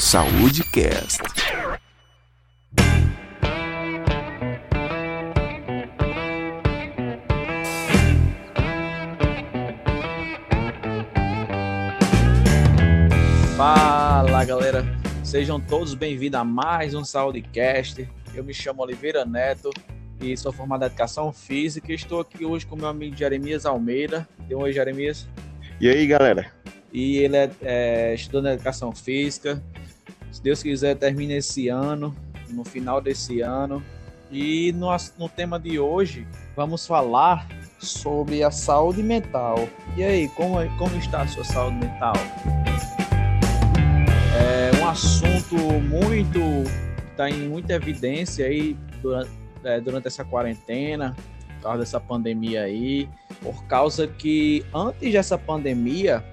[0.00, 1.20] Saúde Cast.
[13.58, 14.84] Fala galera,
[15.22, 18.08] sejam todos bem-vindos a mais um Saúde Cast.
[18.34, 19.68] Eu me chamo Oliveira Neto
[20.18, 24.26] e sou formado em Educação Física e estou aqui hoje com meu amigo Jeremias Almeida.
[24.48, 25.28] Dê um oi, Jeremias.
[25.78, 26.50] E aí, galera?
[26.90, 29.62] E ele é, é estudando Educação Física.
[30.30, 32.14] Se Deus quiser, termina esse ano,
[32.48, 33.82] no final desse ano.
[34.30, 37.48] E no, no tema de hoje, vamos falar
[37.78, 39.68] sobre a saúde mental.
[39.96, 42.12] E aí, como, é, como está a sua saúde mental?
[44.36, 46.40] É um assunto muito
[47.20, 49.30] está em muita evidência aí durante,
[49.62, 51.14] é, durante essa quarentena,
[51.56, 53.08] por causa dessa pandemia aí,
[53.42, 56.24] por causa que antes dessa pandemia,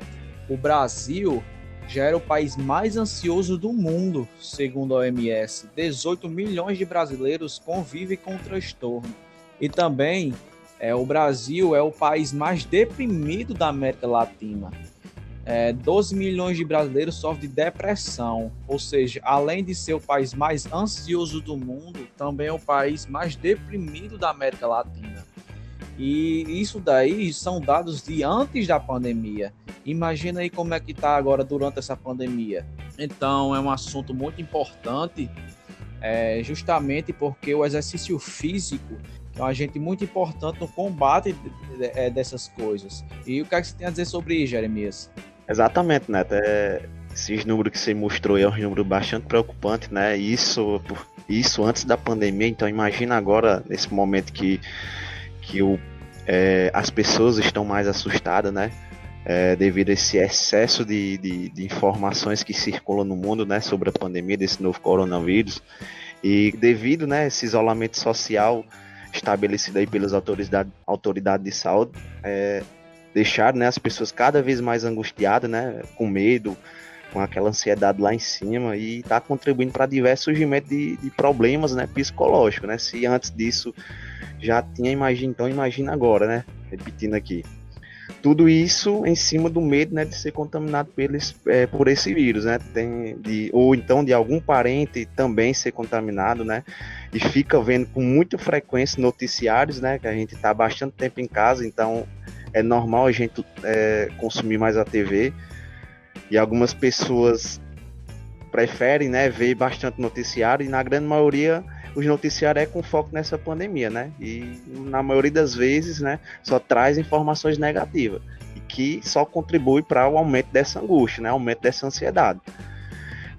[0.50, 1.44] o Brasil
[1.88, 5.68] já era o país mais ansioso do mundo, segundo a OMS.
[5.76, 9.14] 18 milhões de brasileiros convivem com o transtorno.
[9.60, 10.34] E também
[10.80, 14.72] é, o Brasil é o país mais deprimido da América Latina.
[15.46, 20.34] É, 12 milhões de brasileiros sofrem de depressão, ou seja, além de ser o país
[20.34, 25.26] mais ansioso do mundo, também é o país mais deprimido da América Latina.
[25.98, 29.52] E isso daí são dados de antes da pandemia.
[29.86, 32.66] Imagina aí como é que está agora durante essa pandemia.
[33.00, 35.30] Então é um assunto muito importante,
[36.00, 38.98] é, justamente porque o exercício físico
[39.36, 41.36] é um agente muito importante no combate
[41.80, 43.04] é, dessas coisas.
[43.26, 45.10] E o que, é que você tem a dizer sobre isso, Jeremias?
[45.48, 46.34] Exatamente, Neto.
[46.34, 46.82] É,
[47.14, 50.18] esses números que você mostrou é um número bastante preocupante, né?
[50.18, 50.82] Isso,
[51.28, 54.60] isso antes da pandemia, então imagina agora, nesse momento que,
[55.48, 55.80] que o,
[56.26, 58.72] é, as pessoas estão mais assustadas, né?
[59.26, 63.60] É, devido a esse excesso de, de, de, informações que circulam no mundo, né?
[63.60, 65.62] Sobre a pandemia desse novo coronavírus.
[66.24, 68.66] E devido, né, esse isolamento social
[69.14, 71.92] estabelecido aí pelas autoridades, autoridades de saúde,
[72.24, 72.64] é,
[73.14, 76.58] deixar né, as pessoas cada vez mais angustiadas, né, com medo,
[77.12, 81.74] com aquela ansiedade lá em cima e está contribuindo para diversos surgimentos de, de, problemas
[81.74, 82.68] né, psicológicos.
[82.68, 82.78] Né?
[82.78, 83.74] Se antes disso
[84.40, 86.46] já tinha, imagina, então imagina agora, né?
[86.70, 87.44] Repetindo aqui.
[88.22, 90.90] Tudo isso em cima do medo né, de ser contaminado
[91.48, 92.60] é, por esse vírus, né?
[92.74, 96.64] Tem de, ou então de algum parente também ser contaminado, né?
[97.14, 100.00] E fica vendo com muita frequência noticiários, né?
[100.00, 102.08] Que a gente está bastante tempo em casa, então
[102.54, 105.34] é normal a gente é, consumir mais a TV
[106.30, 107.62] e algumas pessoas
[108.52, 111.64] preferem né, ver bastante noticiário e na grande maioria
[111.96, 114.12] os noticiários é com foco nessa pandemia, né?
[114.20, 118.22] E na maioria das vezes, né, só traz informações negativas
[118.56, 122.40] e que só contribui para o aumento dessa angústia, né, aumento dessa ansiedade.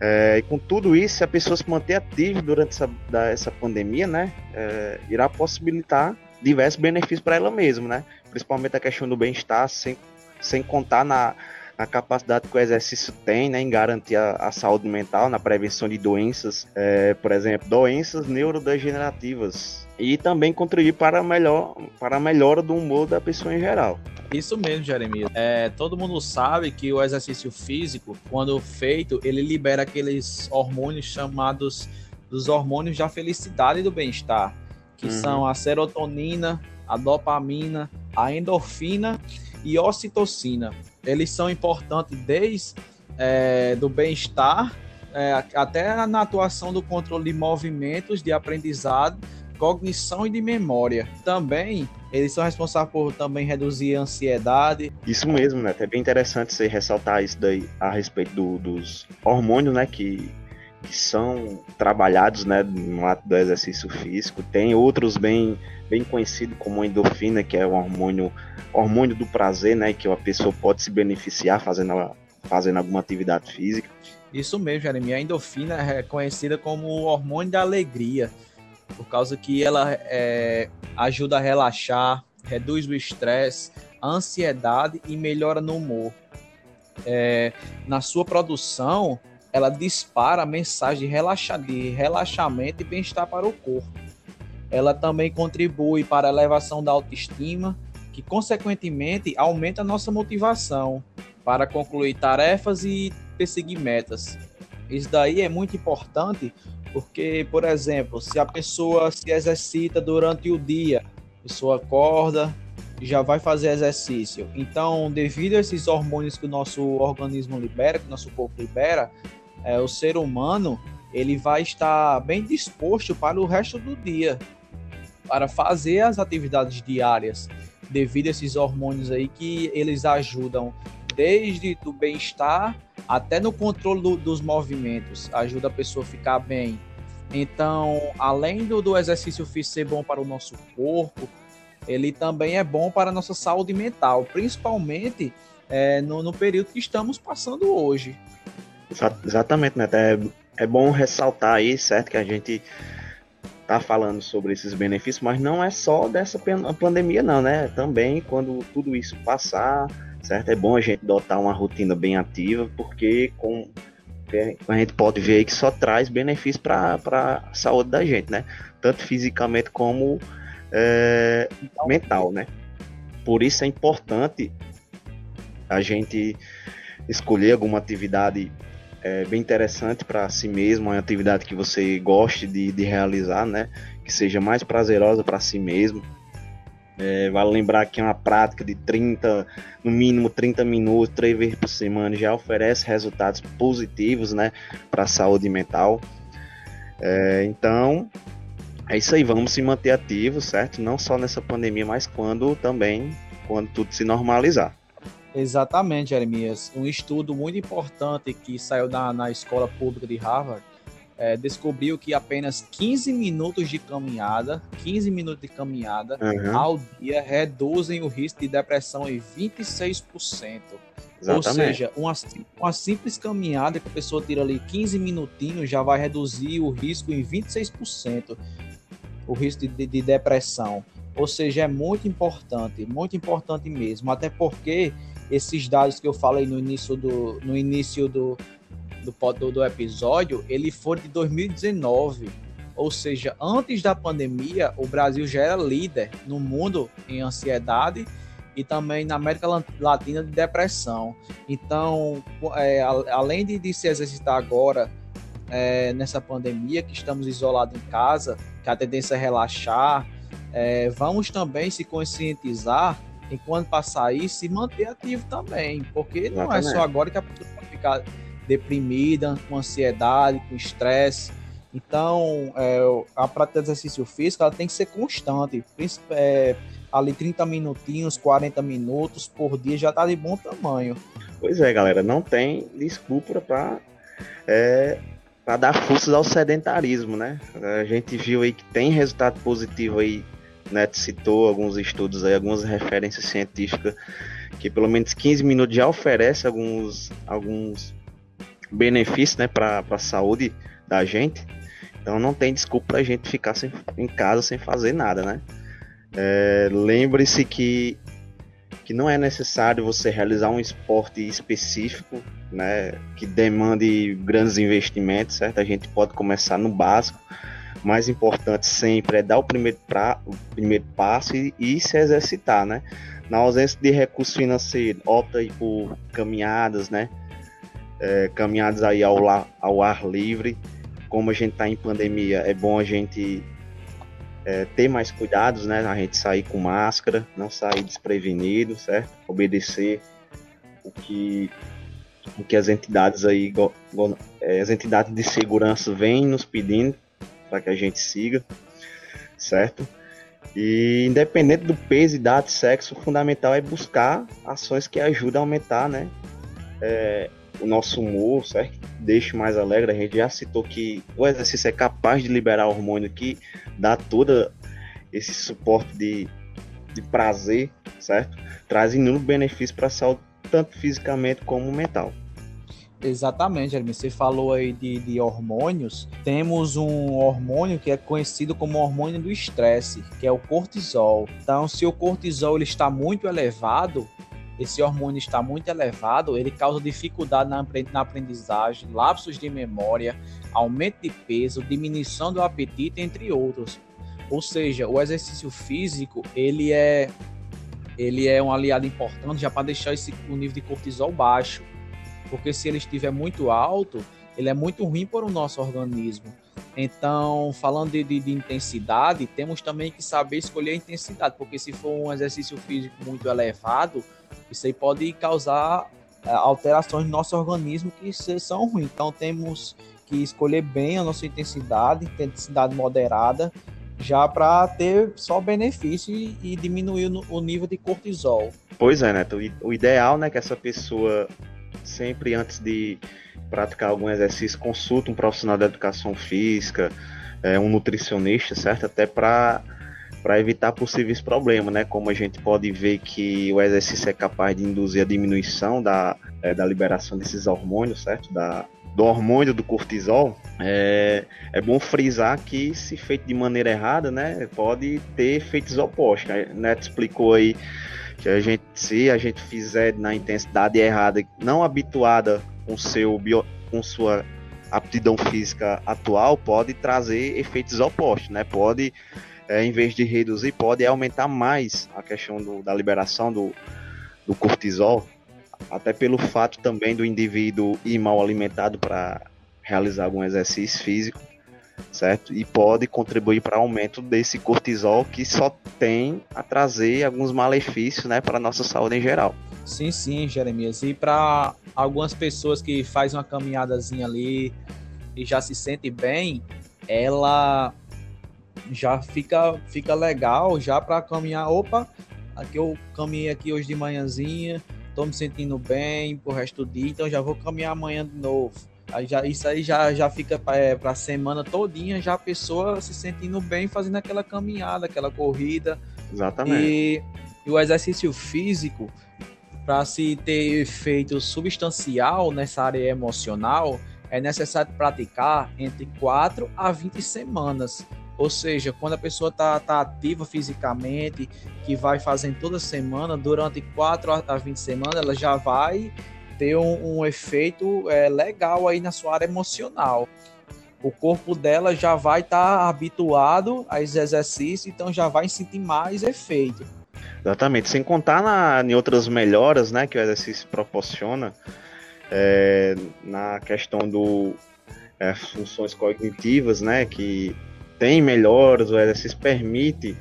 [0.01, 3.51] É, e com tudo isso, se a pessoa se manter ativa durante essa, da, essa
[3.51, 8.05] pandemia, né, é, irá possibilitar diversos benefícios para ela mesma, né?
[8.31, 9.97] Principalmente a questão do bem-estar, sem,
[10.41, 11.35] sem contar na,
[11.79, 15.89] na capacidade que o exercício tem né, em garantir a, a saúde mental, na prevenção
[15.89, 19.87] de doenças, é, por exemplo, doenças neurodegenerativas.
[19.99, 23.99] E também contribuir para a, melhor, para a melhora do humor da pessoa em geral.
[24.33, 25.31] Isso mesmo, Jeremias.
[25.35, 31.89] É, todo mundo sabe que o exercício físico, quando feito, ele libera aqueles hormônios chamados
[32.29, 34.55] dos hormônios da felicidade e do bem-estar
[34.99, 35.13] que uhum.
[35.13, 39.19] são a serotonina, a dopamina, a endorfina
[39.65, 40.73] e ocitocina.
[41.05, 42.75] Eles são importantes desde
[43.17, 44.75] é, do bem-estar
[45.13, 49.19] é, até na atuação do controle de movimentos, de aprendizado,
[49.59, 51.09] cognição e de memória.
[51.25, 54.93] Também eles são responsáveis por também reduzir a ansiedade.
[55.07, 55.75] Isso mesmo, né?
[55.79, 59.87] É bem interessante você ressaltar isso daí a respeito do, dos hormônios, né?
[59.87, 60.31] Que
[60.83, 64.43] que são trabalhados né, no ato do exercício físico.
[64.43, 65.59] Tem outros bem,
[65.89, 68.33] bem conhecidos como endorfina, que é o hormônio,
[68.73, 72.11] hormônio do prazer, né, que a pessoa pode se beneficiar fazendo,
[72.45, 73.89] fazendo alguma atividade física.
[74.33, 75.15] Isso mesmo, Jeremy.
[75.15, 78.31] A endorfina é conhecida como o hormônio da alegria,
[78.97, 85.61] por causa que ela é, ajuda a relaxar, reduz o estresse, a ansiedade e melhora
[85.61, 86.13] no humor.
[87.07, 87.53] É,
[87.87, 89.19] na sua produção,
[89.59, 93.89] ela dispara a mensagem de, relaxa, de relaxamento e bem-estar para o corpo.
[94.71, 97.77] Ela também contribui para a elevação da autoestima,
[98.13, 101.03] que consequentemente aumenta a nossa motivação
[101.45, 104.39] para concluir tarefas e perseguir metas.
[104.89, 106.53] Isso daí é muito importante
[106.93, 111.05] porque, por exemplo, se a pessoa se exercita durante o dia,
[111.41, 112.55] a pessoa acorda,
[113.01, 114.49] já vai fazer exercício.
[114.55, 119.11] Então, devido a esses hormônios que o nosso organismo libera, que o nosso corpo libera,
[119.65, 120.81] é, o ser humano
[121.13, 124.39] ele vai estar bem disposto para o resto do dia,
[125.27, 127.49] para fazer as atividades diárias,
[127.91, 130.73] devido a esses hormônios aí que eles ajudam
[131.15, 132.77] desde do bem-estar
[133.09, 136.79] até no controle do, dos movimentos, ajuda a pessoa a ficar bem.
[137.33, 141.29] Então, além do, do exercício físico ser bom para o nosso corpo,
[141.87, 145.33] ele também é bom para a nossa saúde mental, principalmente
[145.69, 148.17] é, no, no período que estamos passando hoje.
[148.91, 149.89] Exatamente, né?
[149.93, 152.63] É, é bom ressaltar aí, certo, que a gente
[153.67, 156.41] tá falando sobre esses benefícios, mas não é só dessa
[156.79, 157.69] pandemia, não, né?
[157.69, 159.87] Também quando tudo isso passar,
[160.23, 160.51] certo?
[160.51, 163.69] É bom a gente adotar uma rotina bem ativa, porque com
[164.69, 168.45] a gente pode ver que só traz benefício para a saúde da gente, né?
[168.81, 170.19] Tanto fisicamente como
[170.71, 171.49] é,
[171.87, 172.47] mental, né?
[173.25, 174.53] Por isso é importante
[175.69, 176.37] a gente
[177.09, 178.53] escolher alguma atividade
[179.03, 183.69] é, bem interessante para si mesmo, uma atividade que você goste de, de realizar, né?
[184.05, 186.03] Que seja mais prazerosa para si mesmo.
[186.99, 189.47] É, vale lembrar que uma prática de 30,
[189.85, 194.51] no mínimo 30 minutos, três vezes por semana, já oferece resultados positivos né,
[194.91, 196.01] para a saúde mental.
[197.01, 198.11] É, então,
[198.89, 200.83] é isso aí, vamos se manter ativos, certo?
[200.83, 203.17] Não só nessa pandemia, mas quando também,
[203.47, 204.78] quando tudo se normalizar.
[205.39, 206.73] Exatamente, Jeremias.
[206.75, 210.63] Um estudo muito importante que saiu na, na escola pública de Harvard
[211.17, 216.57] é, descobriu que apenas 15 minutos de caminhada, 15 minutos de caminhada uhum.
[216.57, 220.61] ao dia reduzem o risco de depressão em 26%.
[221.21, 221.31] Exatamente.
[221.31, 222.13] Ou seja, uma,
[222.61, 227.13] uma simples caminhada que a pessoa tira ali 15 minutinhos já vai reduzir o risco
[227.13, 228.37] em 26%
[229.27, 230.83] o risco de, de, depressão.
[231.15, 234.11] Ou seja, é muito importante, muito importante mesmo.
[234.11, 234.93] Até porque
[235.31, 238.37] esses dados que eu falei no início do, no início do,
[239.05, 242.29] do, do, do episódio, ele foi de 2019.
[242.75, 248.07] Ou seja, antes da pandemia, o Brasil já era líder no mundo em ansiedade
[248.57, 249.47] e também na América
[249.81, 251.15] Latina de depressão.
[251.49, 252.23] Então,
[252.55, 254.91] é, além de, de, se exercitar agora
[255.51, 260.07] é, nessa pandemia, que estamos isolados em casa, que a tendência é relaxar,
[260.53, 262.99] é, vamos também se conscientizar
[263.31, 267.49] enquanto passar isso e manter ativo também, porque não é só agora que a pessoa
[267.55, 268.03] pode ficar
[268.47, 271.33] deprimida, com ansiedade, com estresse.
[271.73, 272.81] Então, é,
[273.15, 275.63] a prática de exercício físico ela tem que ser constante,
[276.11, 276.57] é,
[276.91, 280.97] ali 30 minutinhos, 40 minutos por dia já está de bom tamanho.
[281.39, 283.79] Pois é, galera, não tem desculpa para
[284.47, 284.99] é,
[285.49, 287.41] para dar forças ao sedentarismo, né?
[287.81, 290.23] A gente viu aí que tem resultado positivo aí,
[290.71, 290.89] né?
[290.93, 293.95] Citou alguns estudos aí, algumas referências científicas
[294.59, 297.95] que pelo menos 15 minutos já oferece alguns, alguns
[298.71, 300.53] benefícios, né, para a saúde
[300.87, 301.47] da gente.
[302.01, 305.41] Então não tem desculpa a gente ficar sem, em casa sem fazer nada, né?
[306.17, 307.99] É, Lembre-se que
[308.85, 315.59] que não é necessário você realizar um esporte específico, né, que demande grandes investimentos, certo?
[315.61, 317.19] A gente pode começar no básico.
[317.85, 322.67] Mais importante sempre é dar o primeiro, pra, o primeiro passo e, e se exercitar,
[322.67, 322.83] né?
[323.31, 327.09] Na ausência de recursos financeiros, opta por caminhadas, né?
[328.01, 329.29] É, caminhadas aí ao,
[329.61, 330.57] ao ar livre.
[331.09, 333.43] Como a gente está em pandemia, é bom a gente
[334.45, 335.81] é, ter mais cuidados, né?
[335.87, 339.11] A gente sair com máscara, não sair desprevenido, certo?
[339.27, 340.01] Obedecer
[340.83, 341.51] o que,
[342.39, 343.53] o que as entidades aí,
[344.41, 346.97] é, as entidades de segurança vêm nos pedindo
[347.49, 348.45] para que a gente siga,
[349.37, 349.87] certo?
[350.57, 355.89] E independente do peso, idade, sexo, o fundamental é buscar ações que ajudem a aumentar,
[355.89, 356.09] né?
[356.81, 358.79] É, o nosso humor, certo?
[359.01, 359.93] Deixe mais alegre.
[359.93, 363.39] A gente já citou que o exercício é capaz de liberar hormônio que
[363.79, 364.51] dá todo
[365.13, 366.29] esse suporte de,
[366.95, 368.37] de prazer, certo?
[368.69, 372.13] Traz inúmeros benefícios para a saúde, tanto fisicamente como mental.
[373.01, 373.95] Exatamente, Jeremy.
[373.95, 376.09] Você falou aí de, de, hormônios.
[376.25, 381.29] Temos um hormônio que é conhecido como hormônio do estresse, que é o cortisol.
[381.41, 384.09] Então, se o cortisol ele está muito elevado,
[384.59, 390.17] esse hormônio está muito elevado, ele causa dificuldade na aprendizagem, lapsos de memória,
[390.53, 393.79] aumento de peso, diminuição do apetite, entre outros.
[394.29, 397.09] Ou seja, o exercício físico, ele é
[397.97, 401.65] ele é um aliado importante já para deixar esse, o nível de cortisol baixo.
[402.31, 404.05] Porque se ele estiver muito alto,
[404.37, 406.33] ele é muito ruim para o nosso organismo.
[406.77, 411.73] Então, falando de, de, de, intensidade, temos também que saber escolher a intensidade, porque se
[411.73, 414.05] for um exercício físico muito elevado,
[414.51, 415.91] isso aí pode causar
[416.25, 418.91] é, alterações no nosso organismo que são ruins.
[418.93, 419.75] Então temos
[420.07, 423.53] que escolher bem a nossa intensidade, intensidade moderada,
[423.99, 428.53] já para ter só benefício e, e diminuir o, o, nível de cortisol.
[428.79, 429.39] Pois é, Neto.
[429.61, 431.29] O ideal né, que essa pessoa
[431.85, 432.99] sempre antes de
[433.51, 436.91] praticar algum exercício consulte um profissional da educação física,
[437.43, 438.87] é, um nutricionista, certo?
[438.87, 439.63] Até para
[440.23, 441.85] para evitar possíveis problemas, né?
[441.85, 446.17] Como a gente pode ver que o exercício é capaz de induzir a diminuição da,
[446.43, 448.33] é, da liberação desses hormônios, certo?
[448.35, 448.67] Da,
[448.97, 454.49] do hormônio do cortisol, é, é bom frisar que se feito de maneira errada, né,
[454.57, 456.31] pode ter efeitos opostos.
[456.31, 457.55] A Neto explicou aí
[458.19, 463.45] que a gente, se a gente fizer na intensidade errada, não habituada com seu bio,
[463.71, 464.25] com sua
[464.71, 468.45] aptidão física atual, pode trazer efeitos opostos, né?
[468.45, 468.93] Pode,
[469.49, 473.55] é, em vez de reduzir, pode aumentar mais a questão do, da liberação do,
[474.27, 475.09] do cortisol,
[475.71, 479.23] até pelo fato também do indivíduo ir mal alimentado para
[479.63, 481.21] realizar algum exercício físico,
[481.93, 482.33] certo?
[482.33, 488.21] E pode contribuir para aumento desse cortisol que só tem a trazer alguns malefícios, né,
[488.21, 489.35] para a nossa saúde em geral.
[489.65, 490.83] Sim, sim, Jeremias.
[490.83, 494.53] E para algumas pessoas que fazem uma caminhadazinha ali
[495.15, 496.43] e já se sente bem,
[496.87, 497.75] ela
[498.73, 501.51] já fica, fica legal já para caminhar.
[501.51, 501.89] Opa,
[502.35, 504.63] aqui eu caminhei aqui hoje de manhãzinha,
[504.95, 508.55] tô me sentindo bem pro resto do dia, então já vou caminhar amanhã de novo.
[508.93, 512.81] Aí já, isso aí já, já fica para é, a semana todinha, já a pessoa
[512.81, 515.79] se sentindo bem fazendo aquela caminhada, aquela corrida.
[516.13, 516.65] Exatamente.
[516.65, 517.03] E,
[517.47, 518.91] e o exercício físico,
[519.67, 523.79] para se ter efeito substancial nessa área emocional,
[524.11, 527.87] é necessário praticar entre 4 a 20 semanas.
[528.17, 531.29] Ou seja, quando a pessoa está tá ativa fisicamente,
[531.65, 535.93] que vai fazendo toda semana, durante 4 a 20 semanas, ela já vai
[536.39, 540.09] ter um, um efeito é, legal aí na sua área emocional.
[540.83, 545.59] O corpo dela já vai estar tá habituado a esse exercício, então já vai sentir
[545.59, 546.65] mais efeito.
[547.21, 551.35] Exatamente, sem contar na, em outras melhoras né, que o exercício proporciona,
[552.11, 554.35] é, na questão do
[555.01, 557.35] é, funções cognitivas, né, que
[557.79, 559.97] tem melhoras, o exercício permite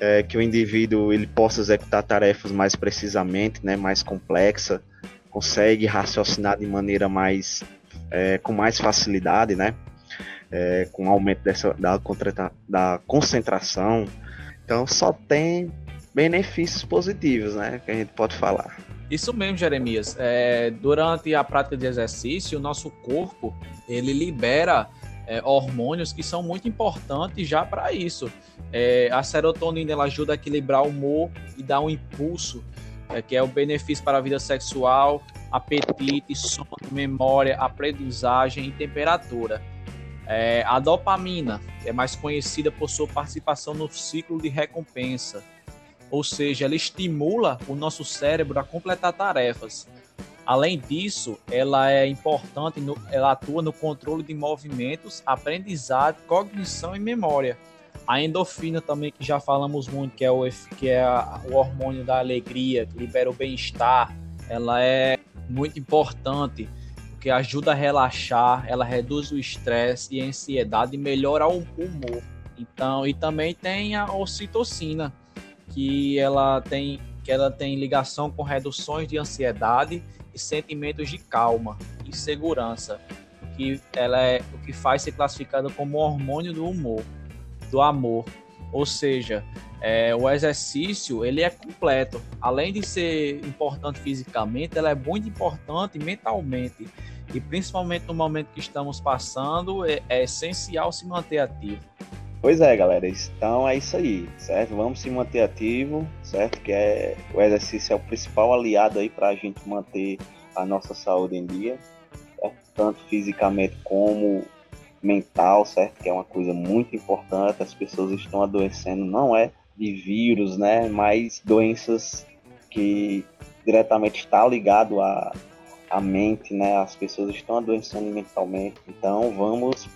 [0.00, 4.80] é, que o indivíduo ele possa executar tarefas mais precisamente, né, mais complexa,
[5.34, 7.64] consegue raciocinar de maneira mais
[8.08, 9.74] é, com mais facilidade, né,
[10.48, 12.00] é, com aumento dessa da,
[12.68, 14.06] da concentração.
[14.64, 15.72] Então só tem
[16.14, 17.82] benefícios positivos, né?
[17.84, 18.78] Que a gente pode falar.
[19.10, 20.16] Isso mesmo, Jeremias.
[20.18, 23.52] É, durante a prática de exercício, o nosso corpo
[23.88, 24.88] ele libera
[25.26, 28.30] é, hormônios que são muito importantes já para isso.
[28.72, 32.64] É, a serotonina ela ajuda a equilibrar o humor e dá um impulso,
[33.14, 39.62] é, que é o benefício para a vida sexual, apetite, sono, memória, aprendizagem e temperatura.
[40.26, 45.42] É, a dopamina é mais conhecida por sua participação no ciclo de recompensa
[46.14, 49.88] ou seja, ela estimula o nosso cérebro a completar tarefas.
[50.46, 57.00] Além disso, ela é importante, no, ela atua no controle de movimentos, aprendizado, cognição e
[57.00, 57.58] memória.
[58.06, 60.44] A endorfina também, que já falamos muito, que é o,
[60.78, 64.14] que é a, o hormônio da alegria, que libera o bem-estar,
[64.48, 65.18] ela é
[65.48, 66.68] muito importante,
[67.10, 72.22] porque ajuda a relaxar, ela reduz o estresse e a ansiedade e melhora o humor.
[72.58, 75.12] Então, e também tem a ocitocina,
[75.70, 80.02] que ela tem que ela tem ligação com reduções de ansiedade
[80.34, 83.00] e sentimentos de calma e segurança,
[83.56, 87.02] que ela é o que faz ser classificada como hormônio do humor,
[87.74, 88.24] do amor.
[88.72, 89.44] Ou seja,
[89.80, 92.22] é, o exercício ele é completo.
[92.40, 96.86] Além de ser importante fisicamente, ela é muito importante mentalmente.
[97.32, 101.82] E principalmente no momento que estamos passando, é, é essencial se manter ativo.
[102.40, 103.08] Pois é, galera.
[103.08, 104.76] Então é isso aí, certo?
[104.76, 106.60] Vamos se manter ativo, certo?
[106.60, 110.18] Que é o exercício é o principal aliado aí para a gente manter
[110.54, 111.78] a nossa saúde em dia,
[112.38, 112.56] certo?
[112.74, 114.44] tanto fisicamente como
[115.04, 116.02] mental, certo?
[116.02, 117.62] Que é uma coisa muito importante.
[117.62, 120.88] As pessoas estão adoecendo, não é de vírus, né?
[120.88, 122.26] Mas doenças
[122.70, 123.24] que
[123.64, 125.32] diretamente está ligado à,
[125.90, 126.76] à mente, né?
[126.76, 128.80] As pessoas estão adoecendo mentalmente.
[128.88, 129.88] Então vamos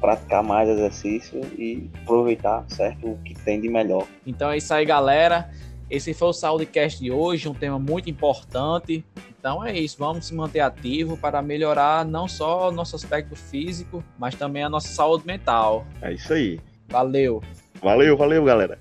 [0.00, 4.06] praticar mais exercício e aproveitar, certo, o que tem de melhor.
[4.26, 5.50] Então é isso aí, galera.
[5.88, 9.04] Esse foi o Saudecast de hoje, um tema muito importante.
[9.46, 14.02] Então é isso, vamos se manter ativo para melhorar não só o nosso aspecto físico,
[14.18, 15.86] mas também a nossa saúde mental.
[16.02, 16.58] É isso aí.
[16.88, 17.40] Valeu.
[17.80, 18.76] Valeu, valeu, galera.